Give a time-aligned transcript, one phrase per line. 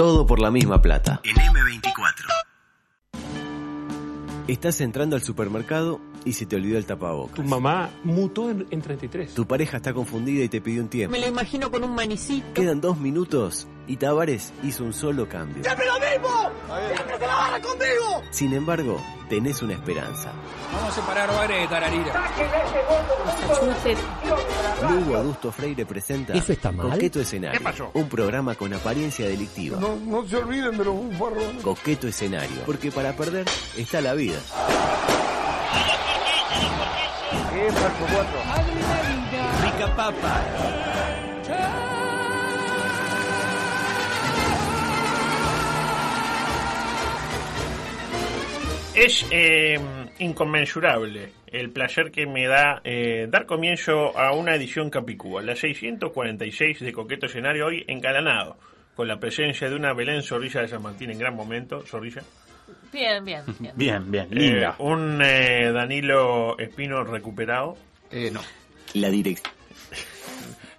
[0.00, 1.20] Todo por la misma plata.
[1.24, 2.24] En M24.
[4.48, 7.34] Estás entrando al supermercado y se te olvidó el tapabocas.
[7.34, 9.34] Tu mamá mutó en, en 33.
[9.34, 11.12] Tu pareja está confundida y te pidió un tiempo.
[11.12, 12.54] Me lo imagino con un manicito.
[12.54, 15.62] Quedan dos minutos y Tavares hizo un solo cambio.
[15.62, 16.50] ¡Siempre lo mismo!
[18.30, 20.32] Sin embargo, tenés una esperanza.
[20.72, 22.30] Vamos a separar Bagre de Tararira.
[24.88, 26.90] Lugo Adusto Freire presenta ¿Eso está mal?
[26.90, 27.58] Coqueto Escenario.
[27.58, 27.90] ¿Qué pasó?
[27.94, 29.78] Un programa con apariencia delictiva.
[29.80, 31.62] No, no se olviden de los bufarrones.
[31.62, 32.62] Coqueto Escenario.
[32.64, 34.38] Porque para perder está la vida.
[39.62, 40.40] Rica papa.
[48.94, 49.78] Es eh,
[50.18, 56.80] inconmensurable el placer que me da eh, dar comienzo a una edición Capicúa, la 646
[56.80, 58.56] de Coqueto Escenario, hoy encalanado,
[58.96, 61.82] con la presencia de una Belén Zorrilla de San Martín en gran momento.
[61.86, 62.22] Zorrilla.
[62.92, 63.72] Bien, bien, bien.
[63.76, 64.74] Bien, bien, Eh, linda.
[64.78, 67.76] un eh, Danilo Espino recuperado.
[68.10, 68.40] Eh, no.
[68.94, 69.54] La dirección.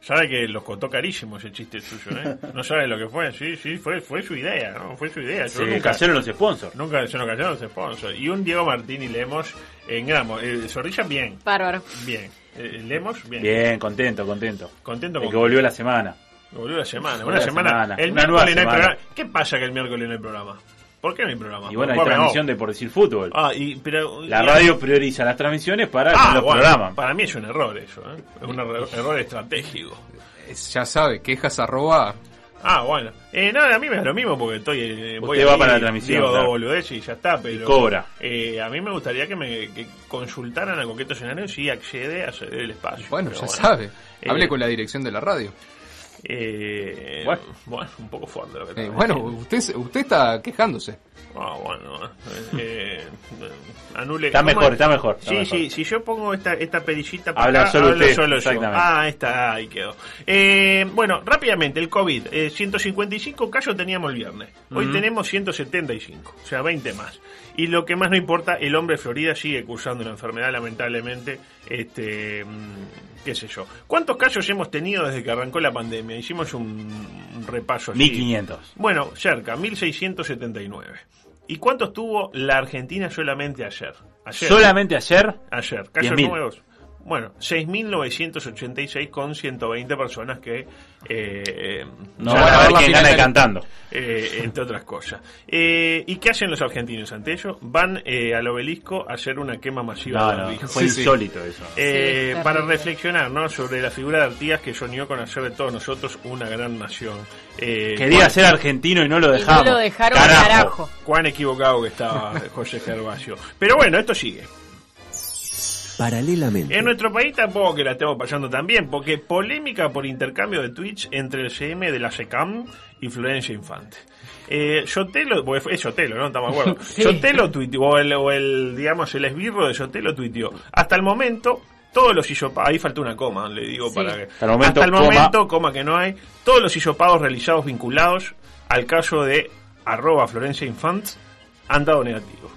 [0.02, 2.36] Sabe que los costó carísimo ese chiste suyo, ¿eh?
[2.56, 3.32] No sabe lo que fue.
[3.34, 4.98] Sí, sí, fue, fue su idea, ¿no?
[4.98, 5.44] Fue su idea.
[5.44, 6.76] Yo Se nunca, cayeron los sponsors.
[6.76, 8.18] nunca se nos cayeron los sponsors.
[8.18, 9.54] Y un Diego Martini Lemos
[9.88, 10.40] en gramo.
[10.40, 11.38] Eh, Zorrilla, bien.
[11.44, 11.84] Bárbaro.
[12.06, 12.32] Bien.
[12.58, 13.44] Eh, Lemos, bien.
[13.44, 14.72] Bien, contento, contento.
[14.82, 16.16] Contento con que volvió la semana.
[16.52, 17.18] Volvió la semana.
[17.24, 17.70] Volvió Una la semana.
[17.70, 17.96] semana.
[17.96, 18.72] El Una miércoles nueva no hay semana.
[18.78, 19.02] programa.
[19.16, 20.60] ¿Qué pasa que el miércoles no hay programa?
[21.02, 21.68] ¿Por qué no hay programa?
[21.72, 23.32] Y bueno, hay transmisión de Por Decir Fútbol.
[23.34, 26.94] Ah, y, pero, La y- radio prioriza las transmisiones para Ah, los bueno, programas.
[26.94, 28.22] Para mí es un error eso, ¿eh?
[28.42, 29.98] Es un error, error estratégico.
[30.72, 32.14] Ya sabe, quejas arroba.
[32.64, 33.10] Ah, bueno.
[33.34, 34.80] Eh, no, a mí me da lo mismo porque estoy.
[34.82, 36.44] Eh, voy Usted va ahí, para la transmisión, Digo claro.
[36.44, 37.66] dos boludeces y ya está, pero.
[37.66, 38.06] cobra.
[38.20, 42.32] Eh, a mí me gustaría que me que consultaran a Coqueto Escenario si accede a
[42.32, 43.08] ceder el espacio.
[43.10, 43.86] Bueno, ya sabe.
[44.22, 45.52] Eh, Hable con la dirección de la radio.
[46.24, 47.42] Eh, Bueno.
[47.66, 47.90] bueno.
[48.00, 50.98] un poco fuerte lo que Eh, está bueno, usted, usted está quejándose.
[51.36, 52.12] Ah, bueno.
[52.58, 53.04] Eh,
[53.96, 54.28] anule.
[54.28, 54.72] Está ¿cómo mejor, es?
[54.74, 55.58] está mejor, está Sí, mejor.
[55.58, 58.62] sí, si yo pongo esta, esta perillita para Habla acá, solo hablo usted, solo yo.
[58.74, 59.96] Ah, está, ahí quedó.
[60.28, 62.28] Eh, bueno, rápidamente, el COVID.
[62.32, 64.50] Eh, 155 casos teníamos el viernes.
[64.74, 67.20] Hoy tenemos 175, o sea, 20 más.
[67.58, 71.40] Y lo que más no importa, el hombre de Florida sigue cursando una enfermedad, lamentablemente.
[71.70, 73.68] Este, mm, qué sé yo.
[73.88, 76.11] ¿Cuántos casos hemos tenido desde que arrancó la pandemia?
[76.18, 76.88] Hicimos un,
[77.36, 77.92] un repaso.
[77.92, 78.00] así.
[78.00, 78.74] 1500.
[78.76, 80.90] Bueno, cerca, 1679.
[81.48, 83.94] ¿Y cuántos tuvo la Argentina solamente ayer?
[84.26, 84.50] Ayer.
[84.50, 85.90] Solamente ayer, Ayer.
[85.92, 86.30] Casos 10.000.
[86.30, 86.62] nuevos.
[87.04, 90.68] Bueno, 6.986 con 120 personas que...
[91.10, 91.84] eh,
[92.20, 93.66] no Ya van va a ver quién final gana cantando.
[93.92, 95.20] eh, entre otras cosas.
[95.48, 97.58] Eh, ¿Y qué hacen los argentinos ante ello?
[97.62, 101.00] Van eh, al obelisco a hacer una quema masiva No, de no, fue Sí, sí.
[101.02, 101.64] insólito eso.
[101.76, 103.50] Eh, Sí, para reflexionar ¿no?
[103.50, 107.18] sobre la figura de Artigas que soñó con hacer de todos nosotros una gran nación.
[107.58, 109.66] Eh, Quería cuán- ser argentino y no lo Y no dejamos.
[109.66, 110.44] lo dejaron Carajo.
[110.48, 110.90] carajo.
[111.04, 113.36] Cuán equivocado que estaba José Gervasio.
[113.60, 114.44] Pero bueno, esto sigue.
[116.02, 116.78] Paralelamente.
[116.78, 120.70] En nuestro país tampoco que la estemos pasando tan bien, porque polémica por intercambio de
[120.70, 122.66] tweets entre el CM de la SECAM
[123.00, 123.98] y Florencia Infante.
[124.48, 126.28] Eh, Sotelo, porque fue- es Sotelo, ¿no?
[126.28, 126.84] Estamos de acuerdo.
[126.84, 130.52] Sotelo tuiteó, o el, o el, digamos, el esbirro de Sotelo tuiteó.
[130.74, 131.62] Hasta el momento,
[131.94, 133.96] todos los hisopados, ahí falta una coma, le digo Sí.
[133.96, 134.24] para que.
[134.24, 135.06] Hasta el momento, hasta el coma.
[135.06, 138.34] momento, coma que no hay, todos los hisopados realizados vinculados
[138.68, 139.50] al caso de
[139.86, 141.06] arroba Florencia Infant
[141.70, 142.51] han dado negativo.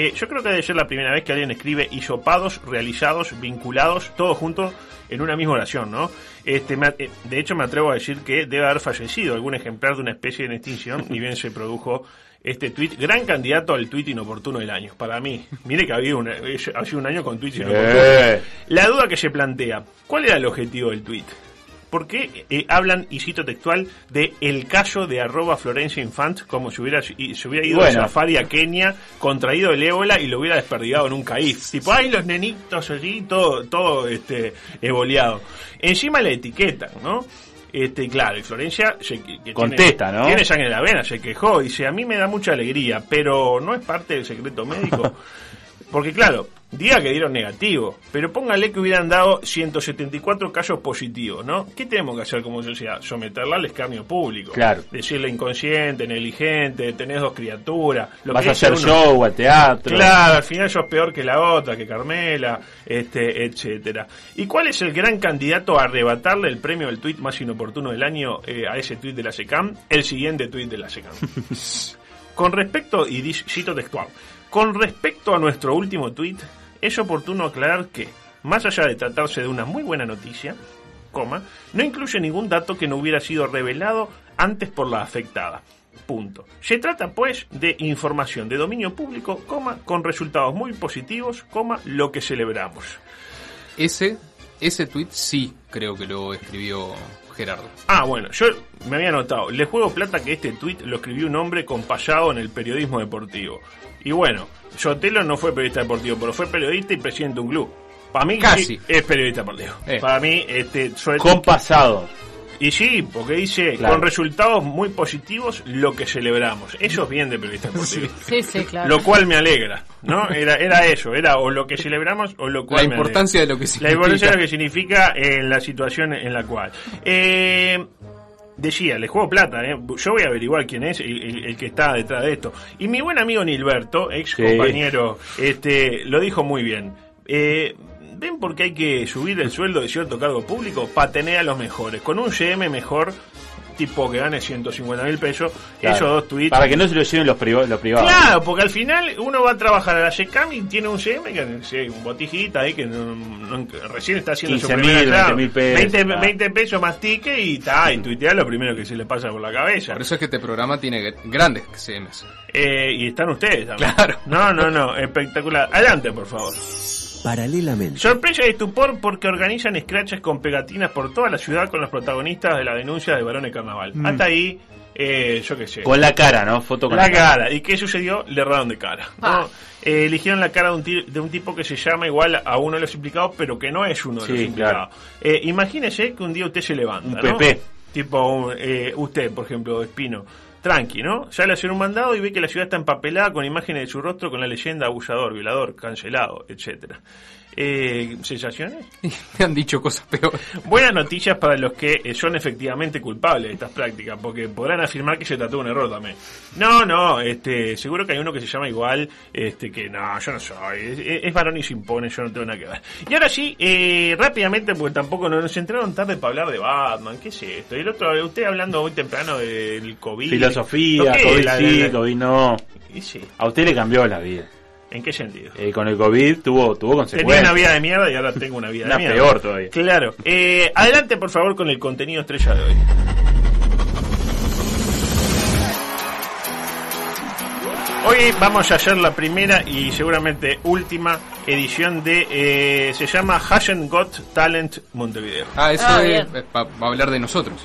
[0.00, 4.12] Eh, yo creo que debe ser la primera vez que alguien escribe hisopados realizados, vinculados,
[4.16, 4.72] todos juntos
[5.10, 6.08] en una misma oración, ¿no?
[6.44, 9.96] Este, me- eh, de hecho, me atrevo a decir que debe haber fallecido algún ejemplar
[9.96, 12.06] de una especie en extinción, ni bien se produjo
[12.44, 15.44] este tuit, gran candidato al tuit inoportuno del año, para mí.
[15.64, 17.96] Mire que había una, eh, ha sido un año con tuits inoportunos.
[17.96, 21.24] Eh, La duda que se plantea, ¿cuál era el objetivo del tuit?
[21.90, 26.70] ¿Por qué eh, hablan, y cito textual, de el caso de arroba Florencia Infant como
[26.70, 28.00] si hubiera, y se hubiera ido Bueno.
[28.00, 31.70] a safari a Kenia, contraído el ébola y lo hubiera desperdigado en un caif?
[31.70, 35.40] Tipo, ay, los nenitos allí, todo, todo este, evoleado.
[35.78, 37.24] Encima la etiquetan, ¿no?
[37.72, 40.26] Este, claro, y Florencia se, que- que Contesta, tiene, ¿no?
[40.26, 43.60] tiene sangre en la vena, se quejó, dice, a mí me da mucha alegría, pero
[43.60, 45.14] no es parte del secreto médico.
[45.90, 51.66] Porque claro, diga que dieron negativo, pero póngale que hubieran dado 174 casos positivos, ¿no?
[51.74, 53.00] ¿Qué tenemos que hacer como sociedad?
[53.00, 54.52] Someterla al escarnio público.
[54.52, 54.82] Claro.
[54.90, 58.08] Decirle inconsciente, negligente, tenés dos criaturas.
[58.24, 58.80] Lo vas que a hacer uno.
[58.80, 59.96] show, al teatro.
[59.96, 64.06] Claro, al final sos peor que la otra, que Carmela, este, etcétera.
[64.36, 68.02] ¿Y cuál es el gran candidato a arrebatarle el premio del tuit más inoportuno del
[68.02, 69.74] año eh, a ese tuit de la SECAM?
[69.88, 71.14] El siguiente tuit de la SECAM.
[72.34, 74.06] Con respecto, y cito textual,
[74.48, 76.40] con respecto a nuestro último tuit,
[76.80, 78.08] es oportuno aclarar que,
[78.42, 80.54] más allá de tratarse de una muy buena noticia,
[81.12, 81.42] coma,
[81.72, 85.62] no incluye ningún dato que no hubiera sido revelado antes por la afectada.
[86.06, 86.46] Punto.
[86.60, 92.10] Se trata, pues, de información de dominio público, coma, con resultados muy positivos, coma, lo
[92.10, 92.84] que celebramos.
[93.76, 94.16] Ese,
[94.60, 96.94] ese tweet sí creo que lo escribió
[97.38, 97.70] Gerardo.
[97.86, 98.46] Ah, bueno, yo
[98.90, 99.48] me había notado.
[99.50, 103.60] Le juego plata que este tweet lo escribió un hombre compayado en el periodismo deportivo.
[104.04, 107.70] Y bueno, Sotelo no fue periodista deportivo, pero fue periodista y presidente de un club.
[108.12, 108.64] Para mí Casi.
[108.64, 109.72] sí, es periodista deportivo.
[109.86, 109.98] Eh.
[110.00, 112.08] Para mí, este, sobre Con pasado.
[112.60, 113.94] Y sí, porque dice, Claro.
[113.94, 116.76] con resultados muy positivos, lo que celebramos.
[116.80, 118.08] Eso es bien de periodista deportivo.
[118.24, 118.88] Sí, sí, claro.
[118.88, 120.28] Lo cual me alegra, ¿no?
[120.30, 123.56] Era, era eso, era o lo que celebramos o lo cual La importancia de lo
[123.56, 123.92] que La significa.
[123.94, 126.72] importancia de lo que significa en la situación en la cual.
[127.04, 127.78] Eh,
[128.56, 129.76] decía, le juego plata, ¿eh?
[129.96, 132.52] yo voy a averiguar quién es el, el- el que está detrás de esto.
[132.80, 134.42] Y mi buen amigo Nilberto, ex Sí.
[134.42, 136.92] compañero, este, lo dijo muy bien.
[137.24, 137.76] Eh,
[138.18, 140.88] ¿Ven por qué hay que subir el sueldo de cierto cargo público?
[140.92, 142.02] Para tener a los mejores.
[142.02, 143.14] Con un CM mejor,
[143.76, 145.94] tipo que gane 150 mil pesos, Claro.
[145.96, 146.50] esos dos tweets.
[146.50, 148.10] Para que no se lo lleven los, priva- los privados.
[148.10, 151.32] Claro, porque al final uno va a trabajar a la SECAM y tiene un CM
[151.32, 155.50] que un botijita ahí que no- no- recién está haciendo su 15.000, primera claro, 20.000
[155.52, 156.20] pesos, 20, claro.
[156.20, 159.40] 20 pesos más ticket y ta, y tuitea lo primero que se le pasa por
[159.40, 159.92] la cabeza.
[159.92, 162.26] Por eso es que este programa tiene gr- grandes CMs.
[162.52, 163.92] Eh, y están ustedes también.
[163.92, 164.18] Claro.
[164.26, 165.68] No, no, no, espectacular.
[165.72, 166.52] Adelante, por favor.
[167.22, 167.98] Paralelamente.
[167.98, 172.56] Sorpresa y estupor porque organizan scratches con pegatinas por toda la ciudad con los protagonistas
[172.56, 173.92] de la denuncia de Barón de Carnaval.
[174.04, 174.58] Hasta ahí,
[174.94, 175.82] eh, yo qué sé.
[175.82, 176.60] Con la cara, ¿no?
[176.60, 177.52] Foto con la cara.
[177.52, 178.24] ¿Y qué sucedió?
[178.28, 179.08] Le erraron de cara.
[179.20, 179.26] ¿no?
[179.28, 179.48] Ah.
[179.82, 180.82] Eh, eligieron la cara de un,
[181.12, 183.84] de un tipo que se llama igual a uno de los implicados, pero que no
[183.86, 184.88] es uno de Sí, los implicados.
[184.88, 185.02] claro.
[185.20, 187.08] Eh, imagínese que un día usted se levanta.
[187.08, 187.38] Un ¿no?
[187.38, 187.60] PP.
[187.92, 190.24] Tipo un, eh, usted, por ejemplo, Espino.
[190.62, 191.30] Tranqui, ¿no?
[191.30, 193.86] Sale a hacer un mandado y ve que la ciudad está empapelada con imágenes de
[193.86, 197.00] su rostro con la leyenda abusador, violador, cancelado, etcétera.
[197.56, 198.84] Eh, ¿Sensaciones?
[199.38, 200.40] Me han dicho cosas peores.
[200.64, 205.18] Buenas noticias para los que eh, son efectivamente culpables de estas prácticas, porque podrán afirmar
[205.18, 206.14] que se trató de un error también.
[206.56, 210.32] No, no, este, seguro que hay uno que se llama igual, este, que no, yo
[210.32, 212.80] no soy, es, es- es varón y se impone, yo no tengo nada que ver.
[213.10, 217.30] Y ahora sí, eh, rápidamente, porque tampoco nos, entraron tarde para hablar de Batman, ¿qué
[217.30, 217.76] es esto?
[217.76, 220.30] Y el otro, usted hablando muy temprano del COVID.
[220.30, 221.22] Filosofía, ¿Qué?
[221.24, 222.56] COVID sí, COVID no.
[222.94, 224.48] y sí, A usted le cambió la vida.
[224.90, 225.52] ¿En qué sentido?
[225.56, 227.42] Eh, con el COVID tuvo, tuvo Tenía consecuencias.
[227.42, 229.14] una vida de mierda y ahora tengo una vida Una de mierda.
[229.16, 229.70] peor todavía.
[229.70, 230.14] Claro.
[230.24, 232.74] Eh, adelante, por favor, con el contenido estrella de hoy.
[238.06, 242.26] Hoy vamos a hacer la primera y seguramente última edición de...
[242.30, 245.46] eh, se llama Hasn't Got Talent Montevideo.
[245.56, 247.56] Ah, eso Ah, es- es pa- va a hablar de nosotros.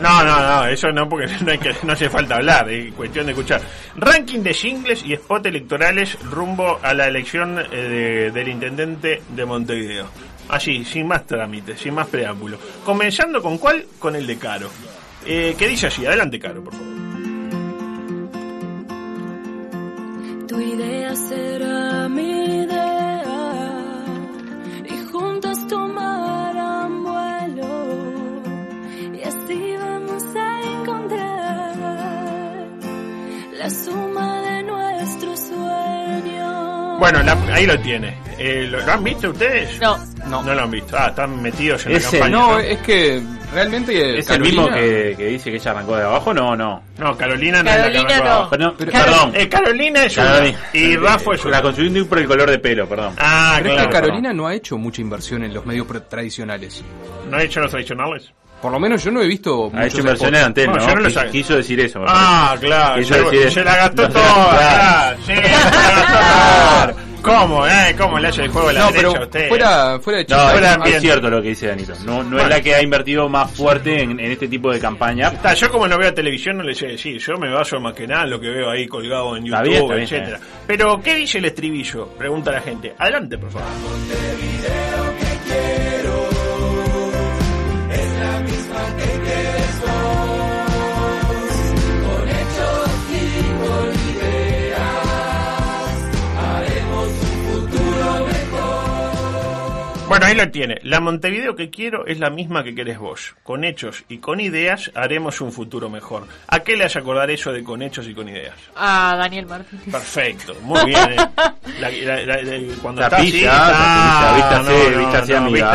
[0.00, 3.26] No, no, no, eso no, porque no, hay que, no hace falta hablar, es cuestión
[3.26, 3.60] de escuchar.
[3.96, 9.44] Ranking de singles y spot electorales rumbo a la elección eh, de- del intendente de
[9.44, 10.06] Montevideo.
[10.48, 12.58] Así, sin más trámites, sin más preámbulo.
[12.84, 13.86] Comenzando con cuál?
[13.98, 14.68] Con el de Caro.
[15.26, 16.04] Eh, ¿Qué dice así?
[16.04, 16.88] Adelante, Caro, por favor.
[36.98, 38.16] Bueno, la- ahí lo tiene.
[38.38, 39.78] Eh, ¿lo, lo han visto ustedes?
[39.80, 39.96] No.
[40.42, 40.42] no.
[40.54, 40.96] lo han visto.
[40.98, 42.36] Ah, están metidos en la Ese, campaña.
[42.36, 42.58] No, ¿no?
[42.58, 46.34] es que realmente ¿Es el Carolina- mismo que, que dice que ella arrancó de abajo?
[46.34, 46.82] No, no.
[46.98, 48.30] No, Carolina no es la que Carolina arrancó no.
[48.32, 48.50] abajo.
[48.50, 49.32] Perdón, Pero- perdón.
[49.34, 50.26] Eh, Carolina es una.
[50.26, 50.58] Carolina.
[50.72, 53.14] Y Rafa es La confundí por el color de pelo, perdón.
[53.18, 53.88] Ah, Pero es claro.
[53.90, 56.82] que Carolina no ha hecho mucha inversión en los medios tradicionales.
[57.30, 58.32] ¿No ha hecho los tradicionales?
[58.62, 60.42] Por lo menos yo no he visto Ha hecho inversiones.
[60.42, 60.86] Antel, No, ¿no?
[60.88, 61.30] yo no lo Quis- sabía.
[61.32, 62.02] Quiso decir eso.
[62.06, 63.00] Ah, claro.
[63.00, 65.16] Quiso Se, decir- se la gastó toda.
[65.18, 65.78] Sí, se la gastó
[66.12, 66.94] toda.
[67.24, 67.94] ¿Cómo, eh?
[67.96, 69.48] ¿Cómo le hace el juego a la No, derecha pero a usted?
[69.48, 71.94] fuera, fuera de No, fuera es, es cierto lo que dice Danito.
[72.04, 75.28] No, no es la que ha invertido más fuerte en, en este tipo de campaña.
[75.28, 78.06] Está, yo como no veo televisión no le sé decir, yo me baso más que
[78.06, 80.36] nada en lo que veo ahí colgado en Está YouTube, bien, está bien, etcétera.
[80.36, 82.08] está Pero, ¿qué dice el estribillo?
[82.08, 82.94] Pregunta la gente.
[82.98, 83.68] Adelante, por favor.
[100.26, 100.78] Bueno, ahí lo tiene.
[100.82, 103.34] La Montevideo que quiero es la misma que querés vos.
[103.42, 106.26] Con hechos y con ideas haremos un futuro mejor.
[106.48, 108.54] ¿A qué le hace acordar eso de con hechos y con ideas?
[108.76, 109.80] A Daniel Martín.
[109.90, 111.12] Perfecto, muy bien.
[111.12, 111.16] eh.
[111.80, 113.16] La- la- la- la- cuando está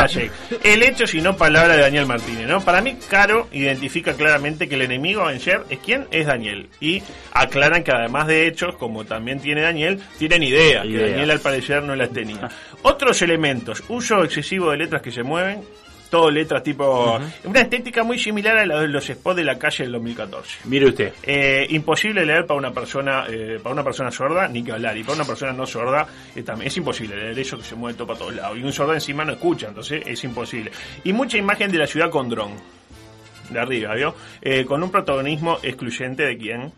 [0.04, 0.30] así.
[0.62, 2.60] El hecho, si no palabra de Daniel Martínez, ¿no?
[2.60, 6.68] Para mí, Caro identifica claramente que el enemigo a vencer es quién es Daniel.
[6.80, 7.02] Y
[7.32, 11.10] aclaran que además de hechos, como también tiene Daniel, tienen ideas, que.
[11.10, 12.48] Daniel al parecer no las tenía.
[12.82, 15.62] Otros elementos, uso de letras que se mueven,
[16.10, 17.18] todo letras tipo...
[17.44, 20.58] Una estética muy similar a la de los spots de la calle del 2014.
[20.64, 21.12] Mire usted.
[21.22, 24.96] Eh, imposible leer para una persona eh, para una persona sorda, ni que hablar.
[24.96, 27.96] Y para una persona no sorda, eh, también es imposible leer eso que se mueve
[27.96, 28.58] todo para todos lados.
[28.58, 30.72] Y un sordo encima no escucha, entonces es imposible.
[31.04, 32.54] Y mucha imagen de la ciudad con dron.
[33.48, 34.14] De arriba, ¿vio?
[34.42, 36.72] Eh, con un protagonismo excluyente de quién?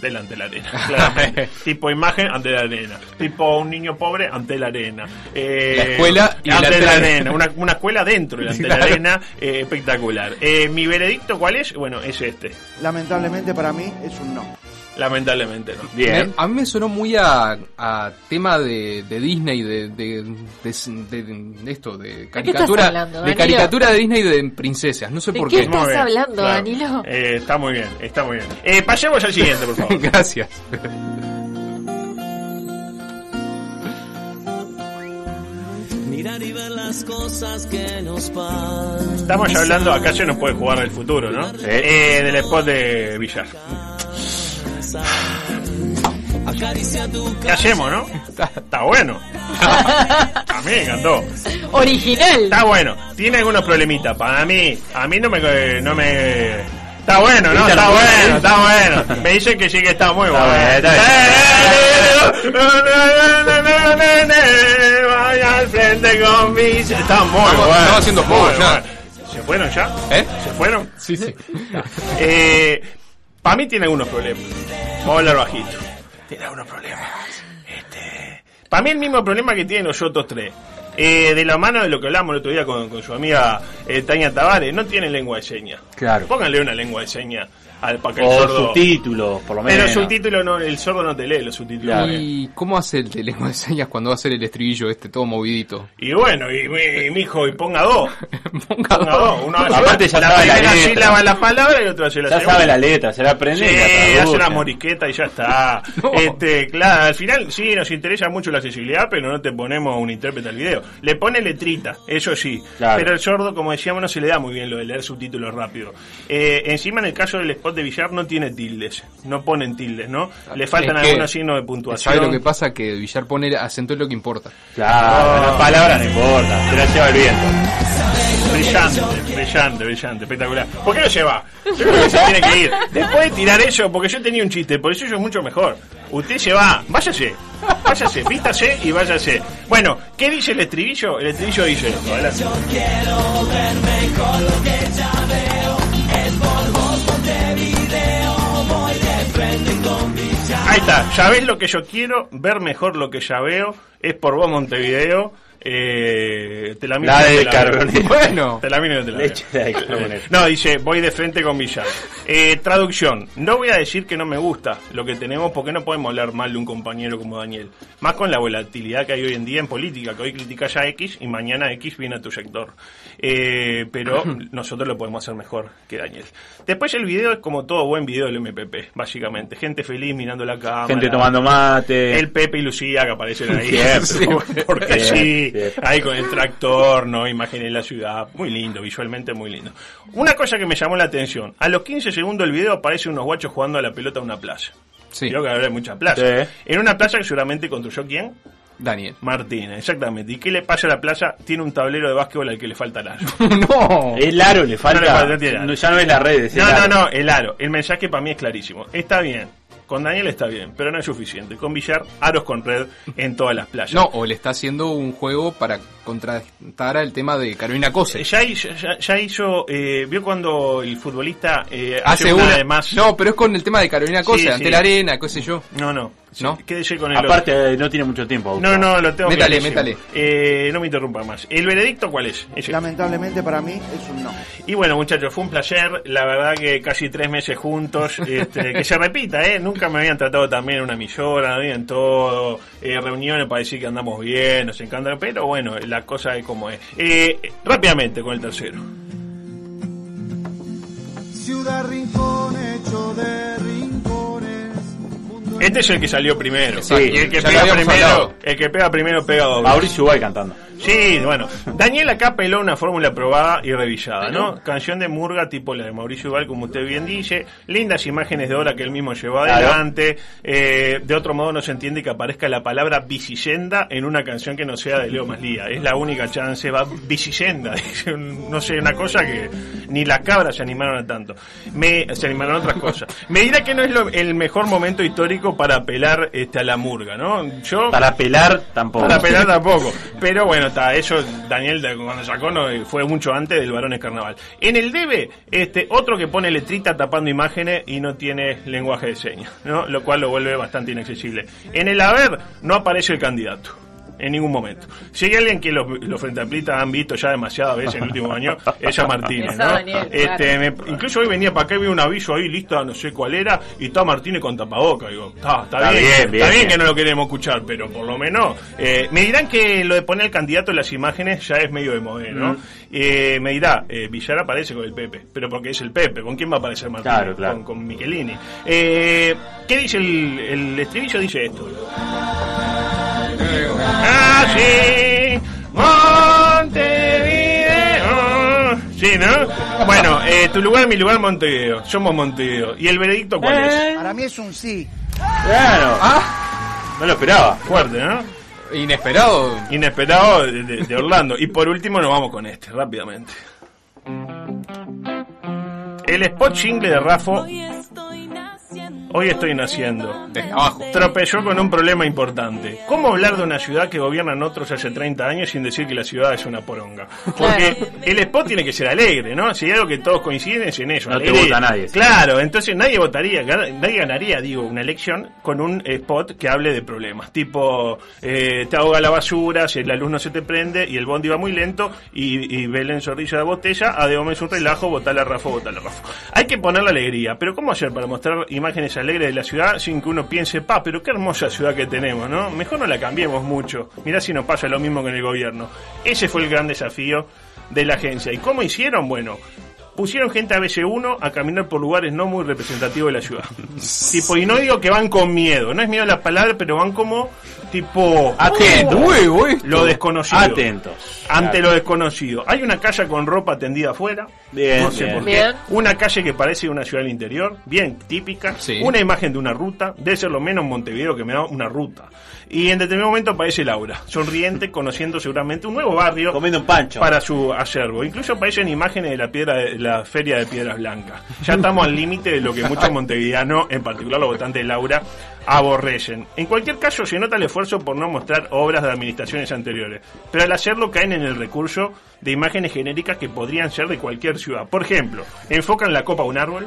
[0.00, 1.48] Delante de la arena, claramente.
[1.64, 2.98] tipo imagen ante la arena.
[3.18, 5.04] Tipo un niño pobre ante la arena.
[5.34, 7.32] Eh, La escuela y ante delante la de la arena.
[7.32, 9.20] Una, una escuela dentro delante de la arena.
[9.40, 10.32] eh, espectacular.
[10.40, 11.72] Eh, mi veredicto, ¿cuál es?
[11.74, 12.50] Bueno, es este.
[12.82, 14.56] Lamentablemente para mí es un no.
[14.96, 15.88] Lamentablemente, ¿no?
[15.94, 16.34] Bien.
[16.36, 20.22] A mí me sonó muy a, a tema de, de Disney, de, de,
[20.62, 20.72] de-
[21.10, 21.22] de-
[21.62, 25.10] de esto, de caricatura, hablando, de caricatura de Disney de princesas.
[25.10, 25.62] No sé ¿De por qué qué.
[25.62, 26.54] estás hablando, claro.
[26.54, 27.02] Danilo?
[27.06, 28.48] Eh, está muy bien, está muy bien.
[28.64, 29.98] Eh, pasemos al siguiente, por favor.
[30.02, 30.48] Gracias.
[36.08, 39.14] Mirar y ver las cosas que nos pasan.
[39.14, 41.50] Estamos hablando, acá se nos puede jugar el futuro, ¿no?
[41.64, 43.46] Eh, del spot de Villar.
[47.40, 48.06] ¿Qué hacemos, no?
[48.28, 49.20] Está bueno.
[49.60, 51.24] A mí me encantó.
[51.72, 52.44] Original.
[52.44, 52.96] Está bueno.
[53.16, 54.16] Tiene algunos problemitas.
[54.16, 55.80] Para mí, a mí no me...
[55.80, 56.60] No me...
[57.00, 57.68] Está bueno, ¿no?
[57.68, 59.22] Está bueno, está bueno.
[59.22, 60.44] Me dicen que sí que está muy bueno.
[65.08, 66.90] Vaya al frente con mis...
[66.90, 67.66] Está muy bueno.
[67.68, 68.82] estamos haciendo poco ya.
[69.32, 69.90] ¿Se fueron ya?
[70.10, 70.26] ¿Eh?
[70.44, 70.90] ¿Se fueron?
[70.98, 71.34] Sí, sí.
[72.18, 72.82] Eh,
[73.42, 74.42] para mí tiene algunos problemas.
[75.00, 75.78] Vamos a hablar bajito.
[76.28, 77.10] Tiene algunos problemas.
[77.66, 80.52] Este, para mí el mismo problema que tienen los otros tres.
[80.96, 83.60] Eh, de la mano de lo que hablamos el otro día con, con su amiga
[83.86, 85.80] eh, Tania Tavares, no tienen lengua de señas.
[85.96, 86.26] Claro.
[86.26, 87.48] Pónganle una lengua de señas
[87.80, 88.66] al para que el O sordo.
[88.68, 89.96] subtítulos, por lo Pero menos.
[89.96, 91.94] el subtítulo no, el sordo no te lee los subtítulos.
[91.96, 92.12] Claro.
[92.12, 95.08] ¿Y cómo hace el de lengua de señas cuando va a hacer el estribillo este
[95.08, 95.88] todo movidito?
[95.98, 98.10] Y bueno, y, y, mijo, y ponga dos.
[98.68, 99.40] Ponga Ponga dos.
[99.46, 100.72] Uno hace Aparte ya la sabe la letra.
[100.90, 102.54] sílaba la palabra y otro hace la Ya segunda.
[102.54, 103.60] sabe la letra, se la aprende.
[103.60, 104.36] y la Sí, hace traduce.
[104.36, 105.82] una moriqueta y ya está.
[106.02, 106.12] No.
[106.14, 110.10] Este, claro, al final sí nos interesa mucho la accesibilidad, pero no te ponemos un
[110.10, 110.82] intérprete al video.
[111.02, 112.62] Le pone letrita, eso sí.
[112.78, 112.98] Claro.
[112.98, 115.52] Pero el sordo, como decíamos, no se le da muy bien lo de leer subtítulos
[115.54, 115.92] rápido.
[116.28, 119.02] Eh, encima, en el caso del spot de Villar, no tiene tildes.
[119.24, 120.30] No ponen tildes, ¿no?
[120.54, 122.14] Le faltan Es que- algunos signos de puntuación.
[122.14, 122.72] ¿Sabe lo que pasa?
[122.72, 124.50] Que Villar pone acento es lo que importa.
[124.74, 127.46] Claro, la palabra no importa, se la lleva el viento.
[128.52, 129.00] Brillante,
[129.34, 130.66] brillante, brillante, espectacular.
[130.84, 131.42] ¿Por qué no se va?
[131.64, 132.70] Yo creo que se tiene que ir.
[132.92, 135.76] Después de tirar eso, porque yo tenía un chiste, por eso yo es mucho mejor.
[136.10, 137.34] Usted se va, váyase,
[137.84, 139.40] váyase, vístase y váyase.
[139.68, 141.18] Bueno, ¿qué dice el estribillo?
[141.20, 142.44] El estribillo dice esto, adelante.
[150.86, 154.50] Ya ves lo que yo quiero, ver mejor lo que ya veo, es por vos
[154.50, 155.32] Montevideo.
[155.62, 158.00] Eh, te la miro La y de.
[158.08, 158.58] Bueno.
[158.62, 159.18] Te la miro te la.
[159.18, 160.20] Leche de.
[160.30, 161.84] No, dice, voy de frente con Villar.
[162.26, 163.28] Eh, traducción.
[163.36, 166.32] No voy a decir que no me gusta lo que tenemos porque no podemos hablar
[166.32, 167.68] mal de un compañero como Daniel.
[168.00, 170.86] Más con la volatilidad que hay hoy en día en política, que hoy criticas a
[170.86, 172.72] X y mañana X viene a tu sector.
[173.18, 176.24] Eh, pero nosotros lo podemos hacer mejor que Daniel.
[176.66, 179.56] Después el video es como todo buen video del MPP, básicamente.
[179.56, 180.86] Gente feliz mirando la cámara.
[180.86, 182.18] Gente tomando mate.
[182.18, 183.70] El Pepe y Lucía que aparecen ahí.
[184.02, 184.64] Siempre.
[184.66, 187.24] Porque Siempre, sí, ahí con el tractor, ¿no?
[187.24, 188.28] De la ciudad.
[188.34, 189.72] Muy lindo, visualmente muy lindo.
[190.14, 191.54] Una cosa que me llamó la atención.
[191.58, 194.36] A los 15 segundos del video aparecen unos guachos jugando a la pelota en una
[194.38, 194.72] playa.
[195.10, 196.18] Sí, Creo que habrá muchas playas.
[196.48, 196.54] Sí.
[196.66, 198.32] En una playa que seguramente construyó quién?
[198.78, 199.14] Daniel.
[199.20, 200.32] Martínez, exactamente.
[200.32, 201.34] ¿Y qué le pasa a la playa?
[201.44, 203.26] Tiene un tablero de básquetbol al que le falta el aro.
[203.68, 204.14] no.
[204.16, 205.04] El aro le No le falta.
[205.04, 205.66] falta, tiene aro.
[205.66, 206.44] no, ya no es la red.
[206.44, 206.88] es el No, no, aro.
[206.88, 207.56] no, el aro.
[207.58, 208.86] El mensaje para mí es clarísimo.
[208.92, 209.48] Está bien.
[209.90, 211.56] Con Daniel está bien, pero no es suficiente.
[211.56, 213.92] Con Villar, aros con red en todas las playas.
[213.92, 218.22] No, o le está haciendo un juego para contrastar al tema de Carolina Cose.
[218.22, 222.56] Ya, hizo- ya, ya hizo, eh, vio cuando el futbolista eh, hace, Hace una una.
[222.58, 222.92] de más.
[222.94, 224.70] No, pero es con el tema de Carolina Cose, Sí, ante sí.
[224.70, 225.60] la arena, qué sé yo.
[225.76, 226.12] no, no.
[226.38, 226.56] ¿No?
[226.64, 228.58] Quédese con el Aparte, eh, no tiene mucho tiempo.
[228.62, 229.68] No, no, lo tengo Métale, clarísimo.
[229.70, 229.96] métale.
[230.14, 231.44] Eh, no me interrumpa más.
[231.50, 232.46] ¿El veredicto cuál es?
[232.54, 232.70] Ese.
[232.70, 234.30] Lamentablemente para mí es un no.
[234.66, 236.02] Y bueno, muchachos, fue un placer.
[236.04, 238.18] La verdad que casi tres meses juntos.
[238.30, 239.58] Este, que se repita, ¿eh?
[239.58, 241.62] Nunca me habían tratado también en una millora, ¿no?
[241.62, 242.60] en todo.
[242.80, 245.16] eh, reuniones para decir que andamos bien, nos encanta.
[245.18, 246.78] Pero bueno, la cosa es como es.
[246.96, 248.80] Eh, rápidamente con el tercero.
[251.32, 253.59] Ciudad rincón hecho de.
[255.70, 256.80] Este es el que salió primero.
[256.90, 259.68] Y el que pega primero, el que pega primero pega doble.
[259.68, 260.56] Mauricio Ubay cantando.
[260.80, 261.46] Sí, bueno.
[261.74, 264.56] Daniel acá peló una fórmula probada y revisada, ¿no?
[264.62, 267.46] Canción de Murga tipo la de Mauricio Val, como usted bien dice.
[267.66, 269.66] Lindas imágenes de hora que él mismo llevó Claro.
[269.68, 270.16] adelante.
[270.42, 274.56] Eh, de otro modo no se entiende que aparezca la palabra bicicenda en una canción
[274.56, 275.66] que no sea de Leo Maslía.
[275.68, 276.70] Es la única chance.
[276.70, 277.74] Va bicicenda.
[278.50, 279.48] No sé, una cosa que
[279.88, 281.34] ni las cabras se animaron a tanto.
[281.74, 283.08] Me, se animaron a otras cosas.
[283.28, 286.76] Me dirá que no es lo- el mejor momento histórico para apelar este, a la
[286.76, 287.44] murga, ¿no?
[287.62, 289.06] Yo Para pelar tampoco.
[289.06, 289.92] para pelar tampoco.
[290.18, 294.36] Pero bueno, está, eso Daniel cuando sacó no, fue mucho antes del Varones Carnaval.
[294.60, 299.16] En el debe, este, otro que pone letrita tapando imágenes y no tiene lenguaje de
[299.16, 299.86] señas, ¿no?
[299.86, 301.46] Lo cual lo vuelve bastante inaccesible.
[301.72, 303.76] En el haber no aparece el candidato.
[304.20, 304.86] En ningún momento.
[305.12, 308.08] Si hay alguien que los, los Frente Amplista han visto ya demasiadas veces en el
[308.10, 309.64] último año, es a Martínez, ¿no?
[309.66, 310.60] Daniel, Este, claro.
[310.86, 313.34] me- incluso hoy venía para acá y vi un aviso ahí, lista, no sé cuál
[313.34, 315.08] era, y está Martínez con tapaboca.
[315.08, 318.06] Digo, está, está, Está bien, bien, está bien, que no lo queremos escuchar, pero por
[318.06, 318.56] lo menos.
[318.78, 321.92] eh, me dirán que lo de poner el candidato en las imágenes ya es medio
[321.92, 322.52] de modelo, ¿no?
[322.54, 322.58] Mm.
[322.92, 326.36] Eh, me dirá, eh, Villar aparece con el Pepe, pero porque es el Pepe, ¿con
[326.36, 327.16] quién va a aparecer Martínez?
[327.16, 327.54] Claro, claro.
[327.54, 328.36] Con, con Michelini.
[328.66, 329.34] Eh,
[329.68, 331.20] ¿Qué dice el, el estribillo?
[331.20, 331.68] Dice esto.
[333.40, 335.40] Así,
[337.50, 338.78] Montevideo.
[338.98, 339.86] Sí, ¿no?
[339.86, 341.84] Bueno, eh, tu lugar, mi lugar, Montevideo.
[341.86, 342.76] Somos Montevideo.
[342.78, 343.96] ¿Y el veredicto cuál es?
[343.96, 344.86] Para mí es un sí.
[345.44, 345.98] Claro.
[346.00, 346.22] Ah,
[346.98, 347.56] No lo esperaba.
[347.56, 348.40] Fuerte, ¿no?
[348.72, 349.56] inesperado.
[349.70, 351.34] Inesperado de, de- de Orlando.
[351.38, 353.32] Y por último nos vamos con este, rápidamente.
[356.06, 357.44] El spot jingle de Rafo,
[359.12, 360.28] Hoy estoy naciendo.
[360.32, 360.84] Desde abajo.
[360.92, 362.78] Tropezó con un problema importante.
[362.86, 366.04] ¿Cómo hablar de una ciudad que gobiernan otros hace 30 años sin decir que la
[366.04, 367.08] ciudad es una poronga?
[367.36, 369.52] Porque el spot tiene que ser alegre, ¿no?
[369.52, 371.10] Si hay algo que todos coinciden es en eso.
[371.10, 371.56] No te alegría.
[371.56, 371.94] vota nadie, sí.
[371.94, 376.82] Claro, entonces nadie votaría, nadie ganaría, digo, una elección con un spot que hable de
[376.82, 377.32] problemas.
[377.32, 381.06] Tipo, eh, te ahoga la basura, si la luz no se te prende y el
[381.06, 384.88] bondi va muy lento y, y Belén Zorrilla de botella, a de es un relajo,
[384.88, 386.08] votale a Rafa, votale a Rafa.
[386.32, 389.78] Hay que poner la alegría, pero ¿cómo hacer para mostrar imágenes alegres de la ciudad
[389.78, 392.50] sin que uno piense, pa, pero qué hermosa ciudad que tenemos, ¿no?
[392.50, 393.90] Mejor no la cambiemos mucho.
[394.04, 395.68] Mirá si nos pasa lo mismo con el gobierno.
[396.04, 397.26] Ese fue el gran desafío
[397.70, 398.32] de la agencia.
[398.32, 399.08] ¿Y cómo hicieron?
[399.08, 399.38] Bueno,
[400.00, 403.44] pusieron gente a BC1 a caminar por lugares no muy representativos de la ciudad.
[404.10, 406.92] tipo, y no digo que van con miedo, no es miedo la palabra, pero van
[406.92, 407.28] como
[407.70, 408.96] tipo Atento.
[408.96, 409.66] Huevo, esto.
[409.66, 410.40] lo desconocido.
[410.40, 410.92] Atentos.
[411.28, 411.66] Ante Claro.
[411.68, 412.44] lo desconocido.
[412.46, 414.26] Hay una calle con ropa tendida afuera.
[414.50, 415.16] Bien, no sé bien.
[415.16, 415.30] por qué.
[415.30, 415.52] Bien.
[415.68, 418.56] Una calle que parece una ciudad del interior, bien típica.
[418.58, 418.80] Sí.
[418.82, 419.94] Una imagen de una ruta.
[419.98, 422.08] Debe ser lo menos Montevideo que me da una ruta.
[422.52, 426.98] Y en determinado momento aparece Laura, sonriente, conociendo seguramente un nuevo barrio Comiendo un pancho.
[426.98, 428.02] para su acervo.
[428.02, 431.20] Incluso aparecen imágenes de la piedra de la feria de piedras blancas.
[431.42, 435.02] Ya estamos al límite de lo que muchos montevideanos, en particular los votantes de Laura,
[435.46, 436.26] aborrecen.
[436.36, 440.44] En cualquier caso, se nota el esfuerzo por no mostrar obras de administraciones anteriores, pero
[440.44, 444.68] al hacerlo caen en el recurso de imágenes genéricas que podrían ser de cualquier ciudad.
[444.68, 446.66] Por ejemplo, enfocan la copa a un árbol,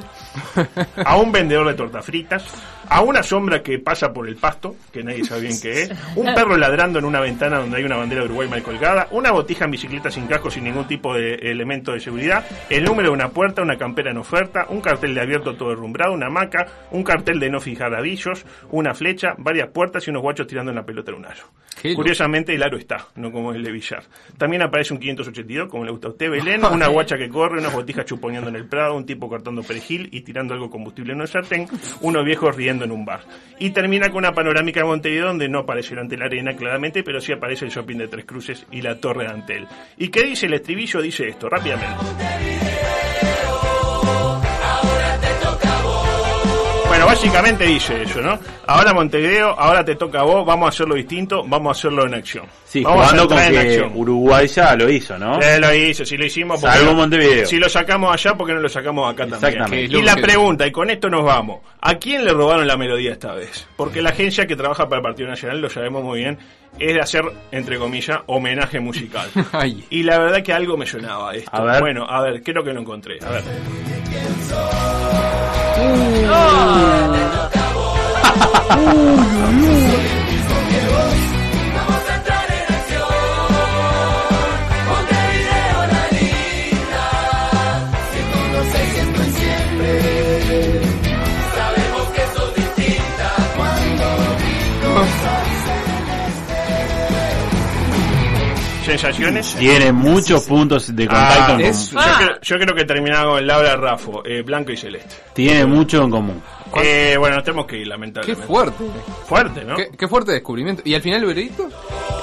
[1.06, 2.44] a un vendedor de tortas fritas,
[2.90, 6.34] a una sombra que pasa por el pasto, que nadie sabe bien qué es, un
[6.34, 9.66] perro ladrando en una ventana donde hay una bandera de Uruguay mal colgada, una botija
[9.66, 13.30] en bicicleta sin casco sin ningún tipo de elemento de seguridad, el número de una
[13.30, 17.40] puerta, una campera en oferta, un cartel de abierto todo derrumbrado, una hamaca, un cartel
[17.40, 21.17] de no fijar avisos, una flecha, varias puertas y unos guachos tirando una pelota en
[21.17, 21.43] un aro.
[21.82, 22.02] Qué loco.
[22.02, 24.04] Curiosamente el aro está, no como el de Villar.
[24.38, 27.73] También aparece un 582, como le gusta a usted, Belén, una guacha que corre, unas
[27.73, 31.28] botijas chuponeando en el prado, un tipo cortando perejil y tirando algo combustible en un
[31.28, 31.67] sartén,
[32.02, 33.21] unos viejos riendo en un bar.
[33.60, 37.19] Y termina con una panorámica de Montevideo donde no aparece ante la arena claramente, pero
[37.19, 39.67] sí aparece el shopping de Tres Cruces y la torre de Antel.
[39.97, 41.02] ¿Y qué dice el estribillo?
[41.02, 42.53] Dice esto, rápidamente.
[47.24, 48.38] Básicamente dice eso, ¿no?
[48.68, 52.16] Ahora Montevideo, ahora te toca a vos, vamos a hacerlo distinto, vamos a hacerlo en
[52.16, 52.46] acción.
[52.66, 53.92] Sí, vamos jugando con en que acción.
[53.96, 55.40] Uruguay ya lo hizo, ¿no?
[55.42, 57.46] Eh, lo hizo, si lo hicimos porque Salvo no- Montevideo.
[57.46, 59.54] Si lo sacamos allá, porque no lo sacamos acá también?
[59.54, 59.98] Exactamente.
[59.98, 63.34] Y la pregunta, y con esto nos vamos, ¿a quién le robaron la melodía esta
[63.34, 63.68] vez?
[63.78, 66.38] Porque la agencia que trabaja para el Partido Nacional, lo sabemos muy bien,
[66.80, 69.30] es de hacer, entre comillas, homenaje musical.
[69.54, 69.84] Ay.
[69.90, 71.50] y la verdad que algo me sonaba esto.
[71.56, 71.80] A ver.
[71.80, 73.18] Bueno, a ver, creo que lo encontré.
[73.26, 73.44] A ver.
[75.76, 76.30] Uh.
[76.30, 76.64] uh.
[98.84, 99.56] ¿Sensaciones?
[99.56, 102.04] Tiene muchos puntos de contacto Ah, en es- común.
[102.06, 105.15] Yo, creo, yo creo que terminaba con Laura Raffo, eh, blanco y celeste.
[105.34, 106.41] Tiene mucho en común.
[106.82, 108.48] Eh, bueno, tenemos que ir, Qué lamentablemente.
[108.48, 108.84] fuerte.
[109.28, 109.76] Fuerte, ¿no?
[109.76, 110.82] Qué, qué fuerte descubrimiento.
[110.86, 111.69] ¿Y al final el veredicto?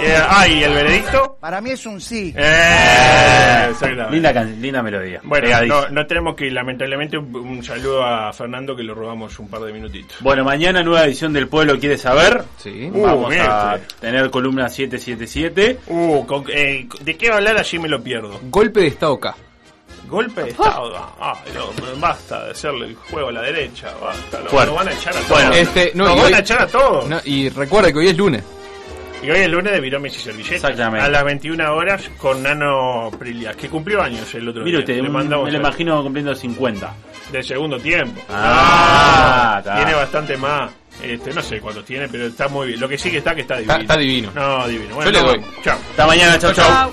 [0.03, 1.37] Eh, ah, ¿y el veredicto?
[1.41, 2.33] Para mí es un sí.
[2.37, 4.13] Eh, exactamente.
[4.13, 5.21] Linda, can- linda melodía.
[5.25, 9.49] Bueno, no, no tenemos que, lamentablemente, un, un saludo a Fernando que le robamos un
[9.49, 10.17] par de minutitos.
[10.21, 12.45] Bueno, mañana nueva edición del Pueblo quiere saber.
[12.59, 12.91] Sí.
[12.93, 13.29] Uh, Vamos a
[13.77, 13.89] miércoles.
[14.01, 15.79] tener columna 777.
[15.89, 17.59] Uh, con- eh, ¿de qué va a hablar?
[17.59, 18.41] Allí me lo pierdo.
[18.45, 19.35] Golpe de estado K.
[20.09, 20.93] Golpe de Estado.
[21.21, 23.89] Ah, no, basta de hacerle el juego a la derecha.
[24.03, 24.41] Basta.
[24.41, 24.67] Lo, Fuerte.
[24.71, 25.29] lo van a echar a todos.
[25.29, 27.09] Bueno, Este, no, Nos y van hoy- a echar a todos.
[27.09, 28.43] No, y recuerda que hoy es lunes.
[29.23, 30.55] Y hoy es lunes de Viromes y Servilleta.
[30.55, 31.05] Exactamente.
[31.07, 34.81] A las 21 horas con Nano Prilias, que cumplió años el otro Mire día.
[34.85, 36.95] usted, Le un- mandamos me lo el- imagino cumpliendo 50.
[37.31, 38.21] del segundo tiempo.
[38.31, 39.77] Ah, está.
[39.77, 40.71] tiene bastante más.
[41.03, 42.81] Este, no sé cuántos tiene, pero está muy bien.
[42.81, 43.73] Lo que sí que está que está divino.
[43.73, 44.31] Está- está divino.
[44.35, 44.95] No, divino.
[44.97, 45.41] Bueno, Yo le doy.
[45.63, 45.79] Chao.
[45.91, 46.67] Hasta mañana, chau, chau.
[46.67, 46.93] Chao.